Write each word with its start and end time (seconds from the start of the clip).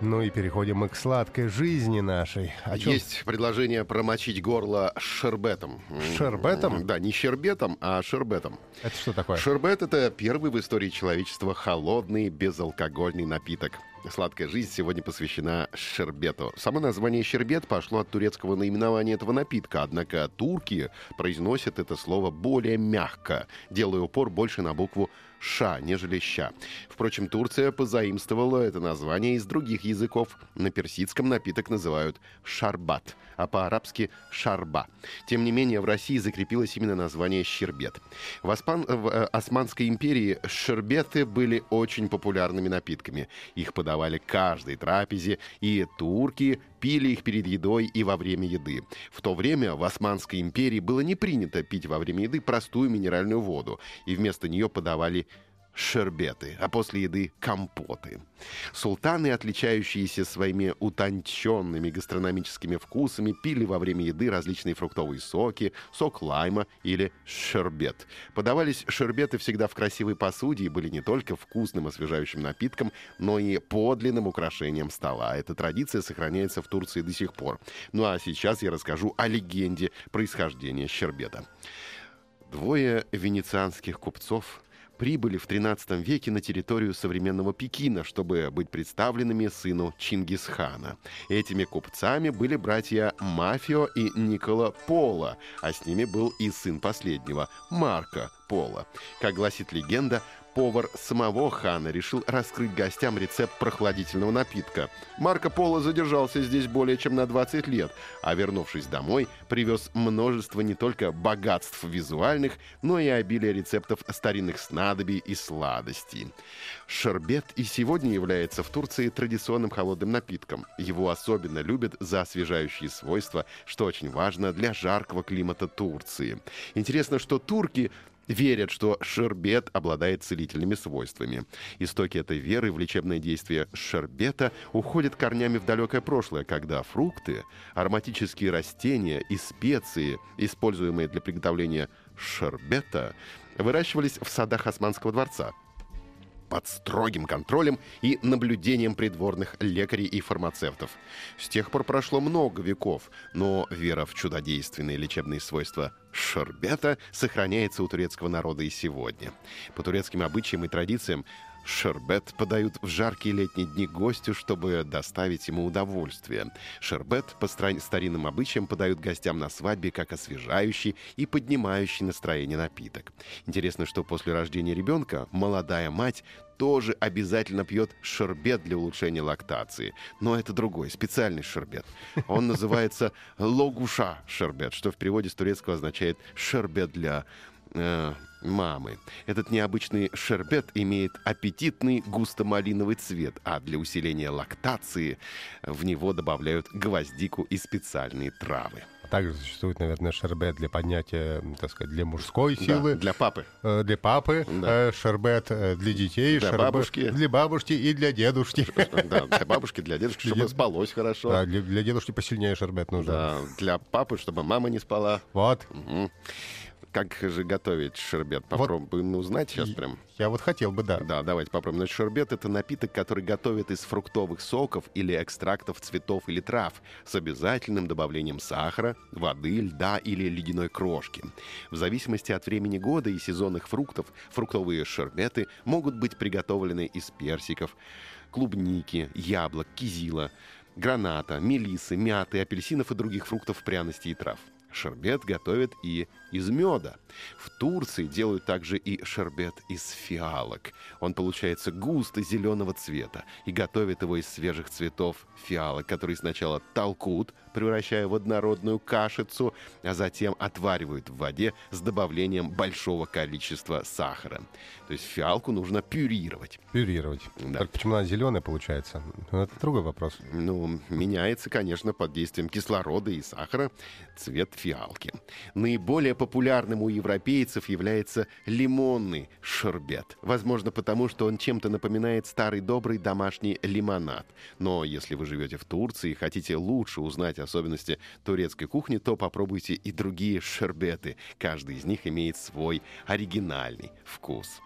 Ну 0.00 0.20
и 0.22 0.30
переходим 0.30 0.78
мы 0.78 0.88
к 0.88 0.96
сладкой 0.96 1.48
жизни 1.48 2.00
нашей. 2.00 2.52
О 2.64 2.76
чем? 2.78 2.92
Есть 2.92 3.22
предложение 3.24 3.84
промочить 3.84 4.42
горло 4.42 4.92
шербетом. 4.98 5.80
Шербетом? 6.16 6.86
Да, 6.86 6.98
не 6.98 7.12
щербетом, 7.12 7.78
а 7.80 8.02
шербетом. 8.02 8.58
Это 8.82 8.96
что 8.96 9.12
такое? 9.12 9.36
Шербет— 9.36 9.82
это 9.82 10.10
первый 10.10 10.50
в 10.50 10.58
истории 10.58 10.88
человечества 10.88 11.54
холодный 11.54 12.28
безалкогольный 12.28 13.24
напиток. 13.24 13.72
Сладкая 14.10 14.48
жизнь 14.48 14.70
сегодня 14.70 15.02
посвящена 15.02 15.68
шербету. 15.72 16.52
Само 16.56 16.78
название 16.78 17.22
щербет 17.22 17.66
пошло 17.66 18.00
от 18.00 18.10
турецкого 18.10 18.54
наименования 18.54 19.14
этого 19.14 19.32
напитка, 19.32 19.82
однако 19.82 20.28
турки 20.28 20.90
произносят 21.16 21.78
это 21.78 21.96
слово 21.96 22.30
более 22.30 22.76
мягко, 22.76 23.46
делая 23.70 24.02
упор 24.02 24.28
больше 24.28 24.60
на 24.60 24.74
букву 24.74 25.08
«ша», 25.40 25.80
нежели 25.80 26.18
«ща». 26.18 26.52
Впрочем, 26.88 27.28
Турция 27.28 27.72
позаимствовала 27.72 28.58
это 28.58 28.78
название 28.78 29.36
из 29.36 29.46
других 29.46 29.84
языков. 29.84 30.38
На 30.54 30.70
персидском 30.70 31.28
напиток 31.28 31.70
называют 31.70 32.20
шарбат, 32.42 33.16
а 33.36 33.46
по-арабски 33.46 34.10
шарба. 34.30 34.86
Тем 35.26 35.44
не 35.44 35.52
менее, 35.52 35.80
в 35.80 35.84
России 35.84 36.18
закрепилось 36.18 36.76
именно 36.76 36.94
название 36.94 37.42
щербет. 37.42 38.00
В, 38.42 38.50
Оспан- 38.50 38.86
в 38.86 39.08
э, 39.08 39.24
Османской 39.32 39.88
империи 39.88 40.38
шербеты 40.46 41.26
были 41.26 41.62
очень 41.70 42.08
популярными 42.08 42.68
напитками. 42.68 43.28
Их 43.54 43.74
подавали 43.74 43.93
к 44.18 44.26
каждой 44.26 44.76
трапезе, 44.76 45.38
и 45.60 45.86
турки 45.98 46.60
пили 46.80 47.08
их 47.08 47.22
перед 47.22 47.46
едой 47.46 47.86
и 47.86 48.04
во 48.04 48.16
время 48.16 48.46
еды. 48.46 48.82
В 49.10 49.22
то 49.22 49.34
время 49.34 49.74
в 49.74 49.84
Османской 49.84 50.40
империи 50.40 50.80
было 50.80 51.00
не 51.00 51.14
принято 51.14 51.62
пить 51.62 51.86
во 51.86 51.98
время 51.98 52.24
еды 52.24 52.40
простую 52.40 52.90
минеральную 52.90 53.40
воду, 53.40 53.80
и 54.06 54.14
вместо 54.14 54.48
нее 54.48 54.68
подавали 54.68 55.26
шербеты, 55.74 56.56
а 56.60 56.68
после 56.68 57.02
еды 57.02 57.32
компоты. 57.40 58.20
Султаны, 58.72 59.32
отличающиеся 59.32 60.24
своими 60.24 60.74
утонченными 60.78 61.90
гастрономическими 61.90 62.76
вкусами, 62.76 63.34
пили 63.42 63.64
во 63.64 63.78
время 63.78 64.04
еды 64.04 64.30
различные 64.30 64.74
фруктовые 64.74 65.20
соки, 65.20 65.72
сок 65.92 66.22
лайма 66.22 66.66
или 66.82 67.12
шербет. 67.24 68.06
Подавались 68.34 68.84
шербеты 68.88 69.38
всегда 69.38 69.66
в 69.66 69.74
красивой 69.74 70.16
посуде 70.16 70.64
и 70.64 70.68
были 70.68 70.88
не 70.88 71.00
только 71.00 71.36
вкусным 71.36 71.86
освежающим 71.86 72.40
напитком, 72.40 72.92
но 73.18 73.38
и 73.38 73.58
подлинным 73.58 74.26
украшением 74.26 74.90
стола. 74.90 75.36
Эта 75.36 75.54
традиция 75.54 76.02
сохраняется 76.02 76.62
в 76.62 76.68
Турции 76.68 77.00
до 77.00 77.12
сих 77.12 77.32
пор. 77.32 77.60
Ну 77.92 78.04
а 78.04 78.18
сейчас 78.18 78.62
я 78.62 78.70
расскажу 78.70 79.14
о 79.16 79.26
легенде 79.26 79.90
происхождения 80.10 80.86
щербета. 80.86 81.46
Двое 82.52 83.04
венецианских 83.10 83.98
купцов 83.98 84.62
прибыли 84.96 85.36
в 85.36 85.46
13 85.46 85.90
веке 86.06 86.30
на 86.30 86.40
территорию 86.40 86.94
современного 86.94 87.52
Пекина, 87.52 88.04
чтобы 88.04 88.50
быть 88.50 88.70
представленными 88.70 89.48
сыну 89.48 89.94
Чингисхана. 89.98 90.96
Этими 91.28 91.64
купцами 91.64 92.30
были 92.30 92.56
братья 92.56 93.12
Мафио 93.20 93.86
и 93.86 94.10
Никола 94.18 94.70
Пола, 94.86 95.36
а 95.60 95.72
с 95.72 95.86
ними 95.86 96.04
был 96.04 96.32
и 96.38 96.50
сын 96.50 96.80
последнего, 96.80 97.48
Марко 97.70 98.30
Пола. 98.48 98.86
Как 99.20 99.34
гласит 99.34 99.72
легенда, 99.72 100.22
повар 100.54 100.88
самого 100.94 101.50
хана 101.50 101.88
решил 101.88 102.22
раскрыть 102.26 102.74
гостям 102.74 103.18
рецепт 103.18 103.58
прохладительного 103.58 104.30
напитка. 104.30 104.88
Марко 105.18 105.50
Поло 105.50 105.80
задержался 105.80 106.42
здесь 106.42 106.66
более 106.66 106.96
чем 106.96 107.14
на 107.14 107.26
20 107.26 107.66
лет, 107.66 107.92
а 108.22 108.34
вернувшись 108.34 108.86
домой, 108.86 109.28
привез 109.48 109.90
множество 109.94 110.60
не 110.60 110.74
только 110.74 111.12
богатств 111.12 111.82
визуальных, 111.82 112.54
но 112.82 112.98
и 112.98 113.08
обилие 113.08 113.52
рецептов 113.52 114.00
старинных 114.08 114.58
снадобий 114.58 115.18
и 115.18 115.34
сладостей. 115.34 116.32
Шербет 116.86 117.44
и 117.56 117.64
сегодня 117.64 118.12
является 118.12 118.62
в 118.62 118.68
Турции 118.68 119.08
традиционным 119.08 119.70
холодным 119.70 120.12
напитком. 120.12 120.66
Его 120.78 121.10
особенно 121.10 121.58
любят 121.58 121.96
за 122.00 122.20
освежающие 122.20 122.88
свойства, 122.88 123.46
что 123.66 123.84
очень 123.84 124.10
важно 124.10 124.52
для 124.52 124.72
жаркого 124.72 125.22
климата 125.22 125.66
Турции. 125.66 126.38
Интересно, 126.74 127.18
что 127.18 127.38
турки 127.38 127.90
верят, 128.28 128.70
что 128.70 128.98
шербет 129.00 129.70
обладает 129.72 130.22
целительными 130.22 130.74
свойствами. 130.74 131.44
Истоки 131.78 132.18
этой 132.18 132.38
веры 132.38 132.72
в 132.72 132.78
лечебное 132.78 133.18
действие 133.18 133.68
шербета 133.72 134.52
уходят 134.72 135.16
корнями 135.16 135.58
в 135.58 135.64
далекое 135.64 136.00
прошлое, 136.00 136.44
когда 136.44 136.82
фрукты, 136.82 137.44
ароматические 137.74 138.50
растения 138.50 139.24
и 139.28 139.36
специи, 139.36 140.18
используемые 140.38 141.08
для 141.08 141.20
приготовления 141.20 141.88
шербета, 142.16 143.14
выращивались 143.58 144.18
в 144.20 144.28
садах 144.28 144.66
Османского 144.66 145.12
дворца– 145.12 145.52
под 146.48 146.66
строгим 146.66 147.26
контролем 147.26 147.78
и 148.02 148.18
наблюдением 148.22 148.94
придворных 148.94 149.56
лекарей 149.60 150.06
и 150.06 150.20
фармацевтов. 150.20 150.90
С 151.38 151.48
тех 151.48 151.70
пор 151.70 151.84
прошло 151.84 152.20
много 152.20 152.62
веков, 152.62 153.10
но 153.32 153.66
вера 153.70 154.04
в 154.04 154.14
чудодейственные 154.14 154.96
лечебные 154.96 155.40
свойства 155.40 155.92
шербета 156.12 156.98
сохраняется 157.12 157.82
у 157.82 157.88
турецкого 157.88 158.28
народа 158.28 158.62
и 158.62 158.70
сегодня. 158.70 159.32
По 159.74 159.82
турецким 159.82 160.22
обычаям 160.22 160.64
и 160.64 160.68
традициям 160.68 161.24
Шербет 161.64 162.34
подают 162.36 162.74
в 162.82 162.86
жаркие 162.86 163.34
летние 163.34 163.66
дни 163.66 163.86
гостю, 163.86 164.34
чтобы 164.34 164.84
доставить 164.84 165.48
ему 165.48 165.64
удовольствие. 165.64 166.52
Шербет 166.80 167.36
по 167.40 167.46
старинным 167.46 168.26
обычаям 168.26 168.66
подают 168.66 169.00
гостям 169.00 169.38
на 169.38 169.48
свадьбе 169.48 169.90
как 169.90 170.12
освежающий 170.12 170.94
и 171.16 171.26
поднимающий 171.26 172.06
настроение 172.06 172.58
напиток. 172.58 173.12
Интересно, 173.46 173.86
что 173.86 174.04
после 174.04 174.32
рождения 174.32 174.74
ребенка 174.74 175.28
молодая 175.32 175.90
мать 175.90 176.24
тоже 176.56 176.96
обязательно 177.00 177.64
пьет 177.64 177.90
шербет 178.02 178.62
для 178.62 178.76
улучшения 178.76 179.22
лактации. 179.22 179.94
Но 180.20 180.38
это 180.38 180.52
другой, 180.52 180.90
специальный 180.90 181.42
шербет. 181.42 181.84
Он 182.28 182.46
называется 182.46 183.12
логуша 183.38 184.18
шербет, 184.26 184.72
что 184.72 184.92
в 184.92 184.96
переводе 184.96 185.28
с 185.28 185.34
турецкого 185.34 185.76
означает 185.76 186.18
шербет 186.34 186.92
для 186.92 187.24
э, 187.74 188.14
мамы. 188.42 188.98
Этот 189.26 189.50
необычный 189.50 190.10
шербет 190.14 190.66
имеет 190.74 191.12
аппетитный 191.24 192.02
густо-малиновый 192.06 192.94
цвет, 192.96 193.34
а 193.44 193.60
для 193.60 193.78
усиления 193.78 194.30
лактации 194.30 195.18
в 195.62 195.84
него 195.84 196.12
добавляют 196.12 196.66
гвоздику 196.72 197.42
и 197.42 197.56
специальные 197.56 198.30
травы. 198.30 198.82
Также 199.10 199.34
существует, 199.34 199.78
наверное, 199.80 200.12
шербет 200.12 200.56
для 200.56 200.68
поднятия, 200.68 201.42
так 201.60 201.70
сказать, 201.70 201.92
для 201.92 202.04
мужской 202.04 202.56
силы. 202.56 202.94
Да, 202.94 203.00
для 203.00 203.12
папы. 203.12 203.44
Э, 203.62 203.82
Для 203.84 203.96
папы. 203.98 204.46
Да. 204.48 204.88
э, 204.88 204.92
Шербет 204.92 205.46
э, 205.50 205.76
для 205.76 205.92
детей. 205.92 206.38
Для 206.38 206.48
шербет 206.48 206.66
бабушки. 206.66 207.10
Для 207.10 207.28
бабушки 207.28 207.74
и 207.74 207.92
для 207.92 208.12
дедушки. 208.12 208.66
Да, 209.04 209.26
для 209.26 209.44
бабушки, 209.46 209.82
для 209.82 209.98
дедушки, 209.98 210.26
чтобы 210.26 210.48
спалось 210.48 210.90
хорошо. 210.92 211.28
Да, 211.30 211.44
для, 211.44 211.60
для 211.60 211.82
дедушки 211.82 212.10
посильнее 212.12 212.56
шербет 212.56 212.90
нужен. 212.92 213.12
Да, 213.12 213.38
для 213.58 213.78
папы, 213.78 214.16
чтобы 214.18 214.42
мама 214.42 214.70
не 214.70 214.78
спала. 214.78 215.20
Вот. 215.32 215.66
Мгм. 215.70 216.10
Как 216.94 217.12
же 217.20 217.42
готовить 217.42 217.96
шербет? 217.96 218.44
Попробуем 218.44 219.16
узнать 219.16 219.50
сейчас 219.50 219.70
прям. 219.70 219.98
Я 220.16 220.28
вот 220.28 220.40
хотел 220.40 220.70
бы, 220.70 220.84
да. 220.84 221.00
Да, 221.00 221.24
давайте 221.24 221.50
попробуем. 221.50 221.80
Значит, 221.80 221.96
шербет— 221.96 222.30
это 222.32 222.48
напиток, 222.48 222.92
который 222.92 223.24
готовят 223.24 223.72
из 223.72 223.80
фруктовых 223.80 224.40
соков 224.40 224.84
или 224.94 225.20
экстрактов 225.20 225.80
цветов 225.80 226.22
или 226.28 226.38
трав 226.38 226.80
с 227.04 227.16
обязательным 227.16 227.88
добавлением 227.88 228.38
сахара, 228.38 228.94
воды, 229.10 229.62
льда 229.62 229.98
или 229.98 230.28
ледяной 230.28 230.68
крошки. 230.68 231.24
В 231.72 231.76
зависимости 231.76 232.30
от 232.30 232.46
времени 232.46 232.78
года 232.78 233.10
и 233.10 233.18
сезонных 233.18 233.66
фруктов, 233.66 234.06
фруктовые 234.30 234.84
шербеты 234.84 235.48
могут 235.64 235.98
быть 235.98 236.16
приготовлены 236.16 236.86
из 236.86 237.10
персиков, 237.10 237.76
клубники, 238.30 239.10
яблок, 239.16 239.66
кизила, 239.74 240.30
граната, 240.76 241.40
мелисы, 241.40 241.96
мяты, 241.96 242.40
апельсинов 242.40 242.92
и 242.92 242.94
других 242.94 243.26
фруктов, 243.26 243.64
пряностей 243.64 244.12
и 244.12 244.14
трав. 244.14 244.38
Шербет 244.74 245.24
готовят 245.24 245.72
и 245.82 246.08
из 246.32 246.50
меда. 246.50 246.96
В 247.38 247.48
Турции 247.48 248.06
делают 248.06 248.44
также 248.44 248.76
и 248.76 249.02
шербет 249.04 249.54
из 249.68 249.90
фиалок. 249.90 250.72
Он 250.98 251.14
получается 251.14 251.70
густо 251.70 252.22
зеленого 252.22 252.74
цвета 252.74 253.24
и 253.46 253.52
готовят 253.52 254.02
его 254.02 254.16
из 254.16 254.26
свежих 254.26 254.68
цветов 254.68 255.28
фиалок, 255.46 255.86
которые 255.86 256.16
сначала 256.16 256.60
толкут, 256.74 257.32
превращая 257.54 258.08
в 258.08 258.14
однородную 258.16 258.80
кашицу, 258.80 259.54
а 259.84 259.94
затем 259.94 260.34
отваривают 260.40 261.08
в 261.08 261.16
воде 261.16 261.54
с 261.70 261.80
добавлением 261.80 262.50
большого 262.50 263.06
количества 263.06 263.82
сахара. 263.84 264.42
То 264.88 264.92
есть 264.92 265.04
фиалку 265.04 265.52
нужно 265.52 265.82
пюрировать. 265.82 266.58
Пюрировать. 266.72 267.22
Да. 267.38 267.60
Так 267.60 267.70
почему 267.70 267.94
она 267.94 268.04
зеленая 268.04 268.42
получается? 268.42 269.02
Ну, 269.30 269.42
это 269.42 269.52
другой 269.60 269.82
вопрос. 269.82 270.18
Ну, 270.32 270.80
меняется, 270.88 271.48
конечно, 271.48 271.92
под 271.92 272.12
действием 272.12 272.48
кислорода 272.48 273.12
и 273.12 273.22
сахара 273.22 273.70
цвет 274.16 274.52
фиалки. 274.64 275.12
Наиболее 275.54 276.14
популярным 276.14 276.82
у 276.82 276.88
европейцев 276.88 277.68
является 277.68 278.26
лимонный 278.46 279.28
шербет. 279.42 280.16
Возможно, 280.22 280.70
потому 280.70 281.08
что 281.08 281.26
он 281.26 281.36
чем-то 281.36 281.68
напоминает 281.68 282.26
старый 282.26 282.60
добрый 282.60 282.96
домашний 282.96 283.58
лимонад. 283.62 284.26
Но 284.58 284.84
если 284.84 285.16
вы 285.16 285.26
живете 285.26 285.58
в 285.58 285.64
Турции 285.64 286.12
и 286.12 286.14
хотите 286.14 286.56
лучше 286.56 287.02
узнать 287.02 287.38
особенности 287.38 287.98
турецкой 288.24 288.66
кухни, 288.66 288.96
то 288.96 289.16
попробуйте 289.16 289.74
и 289.74 289.92
другие 289.92 290.40
шербеты. 290.40 291.16
Каждый 291.38 291.76
из 291.76 291.84
них 291.84 292.06
имеет 292.06 292.38
свой 292.38 292.80
оригинальный 293.06 293.90
вкус. 294.04 294.62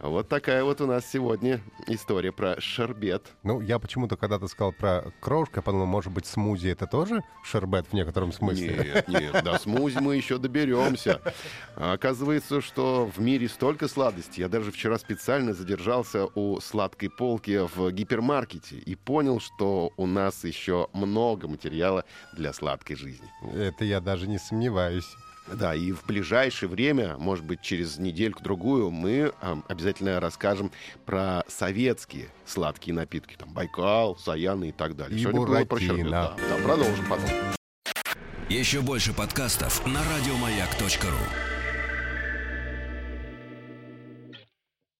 Вот 0.00 0.28
такая 0.28 0.62
вот 0.62 0.82
у 0.82 0.86
нас 0.86 1.10
сегодня 1.10 1.60
история 1.86 2.30
про 2.30 2.60
шербет. 2.60 3.32
Ну, 3.42 3.62
я 3.62 3.78
почему-то 3.78 4.16
когда-то 4.16 4.46
сказал 4.46 4.72
про 4.72 5.10
крошку, 5.20 5.56
я 5.56 5.62
подумал, 5.62 5.86
может 5.86 6.12
быть, 6.12 6.26
смузи 6.26 6.68
это 6.68 6.86
тоже 6.86 7.24
шербет 7.42 7.86
в 7.86 7.92
некотором 7.94 8.30
смысле? 8.32 8.92
Нет, 8.94 9.08
нет, 9.08 9.42
до 9.42 9.58
смузи 9.58 9.98
мы 9.98 10.16
еще 10.16 10.36
доберемся. 10.36 11.22
Оказывается, 11.76 12.60
что 12.60 13.10
в 13.16 13.20
мире 13.20 13.48
столько 13.48 13.88
сладостей. 13.88 14.42
Я 14.42 14.48
даже 14.48 14.70
вчера 14.70 14.98
специально 14.98 15.54
задержался 15.54 16.26
у 16.34 16.60
сладкой 16.60 17.08
полки 17.08 17.66
в 17.74 17.90
гипермаркете 17.90 18.76
и 18.76 18.94
понял, 18.96 19.40
что 19.40 19.92
у 19.96 20.06
нас 20.06 20.44
еще 20.44 20.88
много 20.92 21.48
материала 21.48 22.04
для 22.34 22.52
сладкой 22.52 22.96
жизни. 22.96 23.28
Это 23.54 23.84
я 23.84 24.00
даже 24.00 24.28
не 24.28 24.38
сомневаюсь. 24.38 25.08
Да, 25.52 25.74
и 25.74 25.92
в 25.92 26.04
ближайшее 26.04 26.68
время, 26.68 27.16
может 27.18 27.44
быть, 27.44 27.60
через 27.60 27.98
недельку-другую, 27.98 28.90
мы 28.90 29.32
э, 29.40 29.56
обязательно 29.68 30.18
расскажем 30.20 30.72
про 31.04 31.44
советские 31.48 32.28
сладкие 32.44 32.94
напитки. 32.94 33.36
Там 33.38 33.52
Байкал, 33.52 34.16
Саяны 34.16 34.70
и 34.70 34.72
так 34.72 34.96
далее. 34.96 35.18
И 35.18 35.22
Сегодня 35.22 35.40
было 35.40 35.54
про 35.58 35.64
Буратино. 35.64 35.94
щербет. 35.94 36.10
Да, 36.10 36.36
да, 36.36 36.64
продолжим 36.64 37.06
потом. 37.08 37.28
Еще 38.48 38.80
больше 38.80 39.12
подкастов 39.12 39.84
на 39.86 40.00
радиомаяк.ру. 40.00 41.55